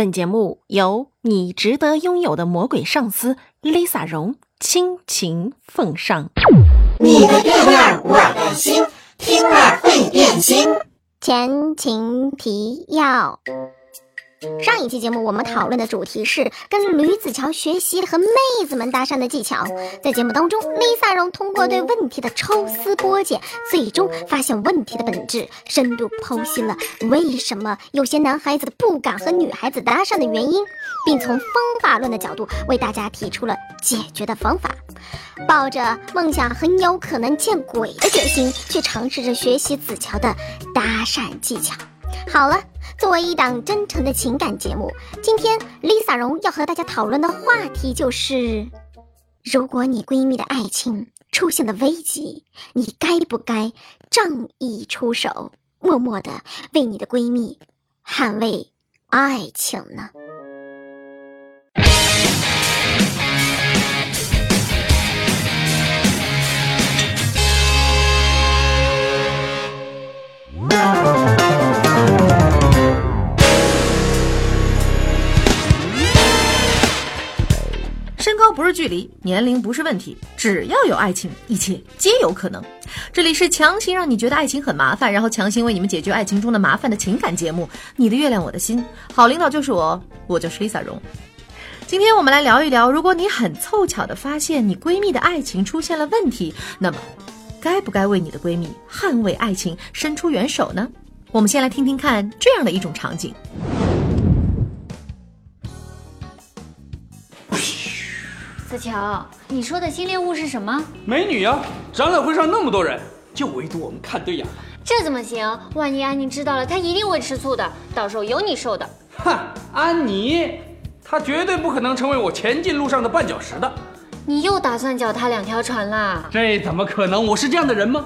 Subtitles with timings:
[0.00, 6.30] 本节目由你值得拥有的魔鬼上司 Lisa 荣倾情奉上。
[6.98, 8.82] 你的月亮，我的心，
[9.18, 10.66] 听了会变心。
[11.20, 13.40] 前情提要：
[14.62, 18.26] 上一期节目我们讨论的主题是跟吕子乔学习和妹
[18.66, 19.66] 子们搭讪的技巧。
[20.02, 23.38] 在节目当中，Lisa 荣通过对问题的抽丝剥茧，
[23.70, 26.74] 最终发现问题的本质，深度剖析了
[27.10, 30.64] 为什么有些男孩子不敢和女孩子搭讪的原因，
[31.04, 31.46] 并从方
[31.82, 34.70] 法论的角度为大家提出了解决的方法。
[35.46, 40.34] 抱着梦想很有可能见鬼的决心，去尝试着学习子乔的
[40.74, 41.74] 搭讪技巧。
[42.28, 42.62] 好了，
[42.98, 44.90] 作为一档真诚的情感节目，
[45.22, 48.68] 今天 Lisa 荣要和大家讨论的话题就是：
[49.42, 53.72] 如果你闺蜜的爱情出现了危机，你该不该
[54.10, 57.58] 仗义出手，默默的为你的闺蜜
[58.06, 58.70] 捍卫
[59.08, 60.10] 爱情呢？
[78.20, 82.62] 身高不是距离，年龄不是问题，只要有爱情，一切皆有可能。
[83.14, 87.64] 这里是强行让你觉得爱情很麻烦，然后强行为你们解决爱情中的麻烦的情感节目
[87.96, 88.78] 《你的月亮我的心》。
[89.14, 91.00] 好领导就是我，我就是 Lisa 荣。
[91.86, 96.98] 今天我们来聊一聊，如果你很凑巧的发现你闺蜜的爱情出现了问题，那么
[97.58, 100.86] 该不该为你的闺蜜捍卫爱情伸出援手呢？
[101.32, 103.34] 我们先来听听看这样的一种场景。
[108.80, 110.82] 乔，你说的新猎物是什么？
[111.04, 111.58] 美女呀、
[111.92, 112.98] 展览会上那么多人，
[113.34, 114.52] 就唯独我们看对眼了。
[114.82, 115.46] 这怎么行？
[115.74, 118.88] 万一安妮知道了，她一定会吃醋的，到时候有你受的。
[119.18, 119.38] 哼，
[119.74, 120.58] 安妮，
[121.04, 123.70] 她绝对不可能成为我前进路上的绊脚石的。
[124.24, 126.24] 你又打算脚踏两条船啦？
[126.30, 127.26] 这怎么可能？
[127.26, 128.02] 我是这样的人吗？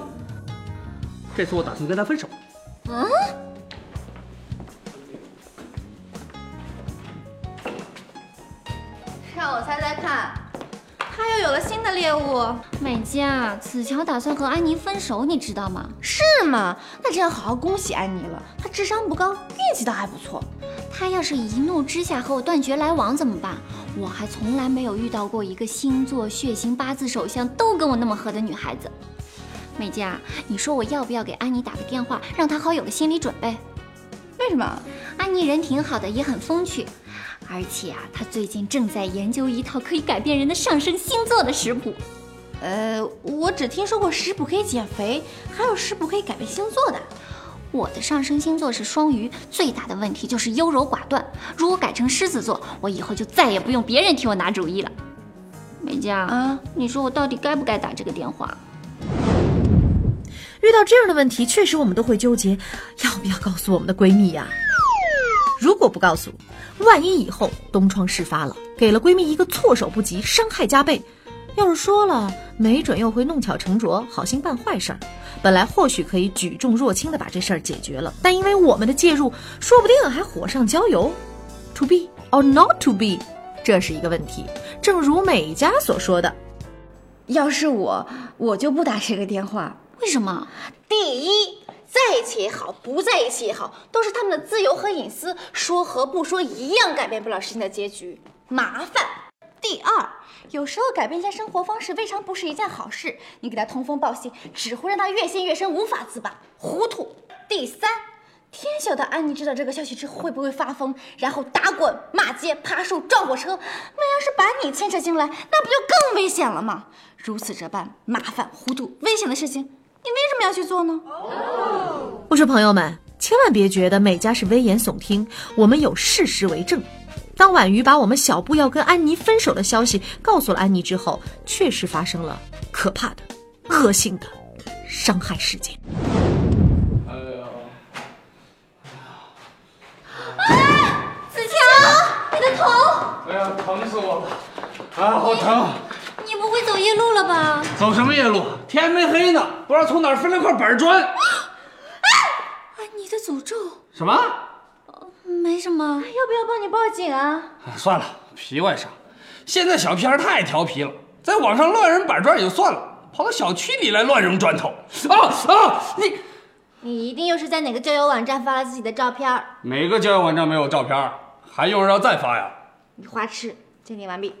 [1.37, 2.27] 这次我打算跟她分手。
[2.89, 3.07] 嗯？
[9.37, 10.33] 让我猜猜看，
[11.17, 12.45] 他又有了新的猎物，
[12.81, 15.89] 美嘉，子乔打算和安妮分手，你知道吗？
[16.01, 16.75] 是吗？
[17.01, 18.43] 那真要好好恭喜安妮了。
[18.57, 20.43] 她智商不高，运气倒还不错。
[20.91, 23.55] 她要是一怒之下和我断绝来往怎么办？
[23.97, 28.91] 我还从来没有遇到过一个星座、血型、八字、手相都跟我那么合的女孩子。
[29.77, 33.55] 美嘉，你说我要不要给安妮打个电话，让她好有个心理准备？
[34.45, 34.79] 为什么？
[35.17, 36.85] 安妮人挺好的，也很风趣，
[37.49, 41.91] 而且啊，她最近正在研究一套可以改变人的上升星座的食谱。
[42.61, 47.01] 呃，我只听说过食谱可以减肥，还有食谱可以改变星座的。
[47.71, 51.25] 我的上升星座是双鱼，最大的问题就是优柔寡断。
[51.57, 54.91] 如果改成狮子座，我以后就再也不用别人替我拿主意了。
[55.81, 58.55] 美嘉啊，你说我到底该不该打这个电话？
[60.65, 62.57] 遇到这样的问题，确实我们都会纠结，
[63.03, 64.47] 要不要告诉我们的闺蜜呀？
[65.59, 66.31] 如果不告诉，
[66.79, 70.99] 万一以后东窗事发了，给了闺蜜一个措手不及，伤害加倍。
[71.55, 74.99] 要是说了，没准又会弄巧成拙，好心办坏事儿。
[75.43, 81.11] 本来或许可以举重若轻的把这事儿解决了，但因为我们的介入，说不定还火上浇油。
[81.75, 83.19] To be or not to be，
[83.63, 84.43] 这是一个问题。
[84.81, 86.33] 正如美嘉所说的，
[87.27, 89.77] 要是我，我就不打这个电话。
[90.05, 90.47] 为什么？
[90.87, 91.57] 第一，
[91.87, 99.03] 在一起也好，不在一起也好，都是他们的自由和隐私，说和不说一样改变不了事情的结局，麻烦。
[99.59, 100.07] 第二，
[100.51, 103.17] 有时候改变一下生活方式未尝不是一件好事。
[103.39, 107.15] 你给他通风报信，只会让他越陷越深，无法自拔，糊涂。
[107.49, 107.89] 第三，
[108.51, 113.57] 天晓得安妮知道这个消息之后会不会发疯，然后打滚、骂街、爬树、撞火车。
[113.57, 115.73] 那要是把你牵扯进来，那不就
[116.13, 116.89] 更危险了吗？
[117.17, 121.01] 如此这般麻烦、糊涂、危险的事情，你为什么要去做呢？
[122.29, 126.79] 我说朋友们，千万别觉得美嘉是危言耸听，我们有事实为证。
[127.35, 132.39] 当婉瑜把我们小布要跟安妮分手的消息告诉了安妮之后，确实发生了
[132.71, 133.23] 可怕的、
[133.69, 134.27] 恶性的
[134.87, 135.75] 伤害事件。
[137.07, 137.15] 哎
[140.45, 141.03] 呀，
[141.33, 141.57] 子乔，
[142.31, 142.63] 你的头，
[143.27, 145.03] 哎呀，疼死我了！
[145.03, 145.73] 啊，好疼！
[146.27, 147.63] 你不会走夜路了吧？
[147.77, 148.45] 走什么夜路？
[148.75, 151.01] 天没黑呢，不知道从哪儿分了块板砖。
[151.01, 151.13] 安
[152.97, 153.55] 妮的诅咒？
[153.93, 154.21] 什么？
[155.23, 155.85] 没什么。
[155.85, 157.41] 要不要帮你报警啊？
[157.65, 158.05] 哎算了，
[158.35, 158.91] 皮外伤。
[159.45, 160.91] 现在小屁孩太调皮了，
[161.23, 164.73] 在网上乱扔板砖也就算了，跑到小区里来乱扔砖头。
[165.07, 165.81] 啊啊！
[165.95, 166.19] 你
[166.81, 169.87] 你一定又是在哪个交友网站发了自己的照片哪？
[169.87, 171.11] 个交友网站没有照片，
[171.49, 172.51] 还用得着再发呀？
[172.95, 173.55] 你花痴，
[173.85, 174.35] 鉴定完毕。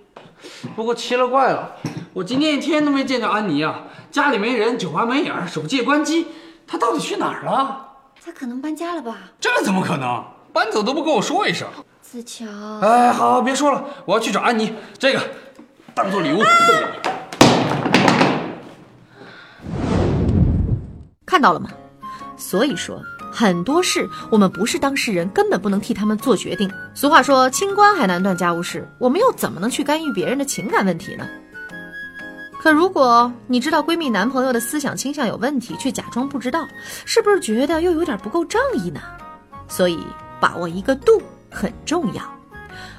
[0.75, 1.77] 不过奇了怪了，
[2.15, 6.27] 我今天一天都没见着安妮啊，家里没人，酒吧没影儿，手机也关机，
[6.65, 7.87] 她到底去哪儿了？
[8.23, 9.17] 她可能搬家了吧？
[9.37, 10.23] 这怎么可能？
[10.53, 11.67] 搬走都不跟我说一声。
[12.01, 12.45] 子乔，
[12.79, 15.19] 哎，好，好，别说了，我要去找安妮，这个
[15.93, 16.93] 当做礼物送给你。
[21.25, 21.69] 看到了吗？
[22.37, 22.97] 所以说，
[23.29, 26.71] 很多事我们不是当事人，根本不能替他们做决定。
[26.93, 31.27] 俗话说“清官还难断家务事”，我们又怎么能去干预别人的情感问题呢？
[32.65, 36.67] 可如果你知道闺蜜男朋友的思想倾向有问题，却假装不知道，
[37.05, 38.99] 是不是觉得又有点不够仗义呢？
[39.67, 39.99] 所以，
[40.39, 41.21] 把握一个度
[41.51, 42.23] 很重要。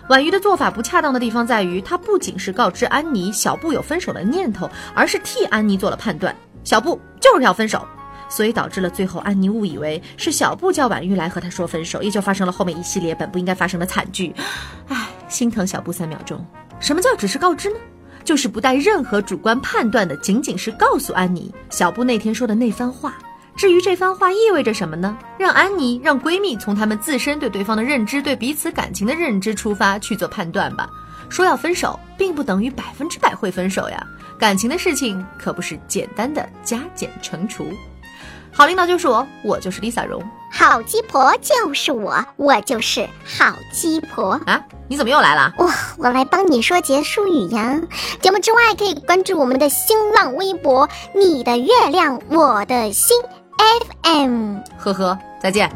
[0.09, 7.85] 婉瑜的做法不恰当的地方在于，她不仅是告知安妮小布有分手的念头，而是替安妮做了判断，小布就是要分手。
[8.29, 14.33] 所以导致了最后安妮误以为是小布叫婉瑜来和她说分手，也就发生了后面一系列本不应该发生的惨剧。
[14.87, 16.47] 唉，心疼小布三秒钟。
[16.79, 17.77] 什么叫只是告知呢？
[18.27, 23.15] 就是不带任何主观判断的，仅仅是告诉安妮小布那天说的那番话。
[23.57, 25.17] 至于这番话意味着什么呢？
[25.39, 30.91] 让安妮让闺蜜从她们自身对对方的认知、对彼此感情的认知出发去做判断吧。
[31.29, 34.07] 说要分手，并不等于百分之百会分手呀。
[34.39, 37.73] 感情的事情可不是简单的加减乘除。
[38.57, 43.07] 好领导就是我，我就是 Lisa 荣好鸡婆就是我，我就是
[43.39, 44.41] 好鸡婆。
[44.47, 44.65] 啊！
[44.89, 45.53] 你怎么又来了？
[45.59, 47.79] 哇，我来帮你说结束语呀！
[48.23, 53.21] 节目之外可以关注我们的新浪微博“你的月亮我的心
[54.03, 54.57] FM”。
[54.79, 55.71] 呵呵，再见。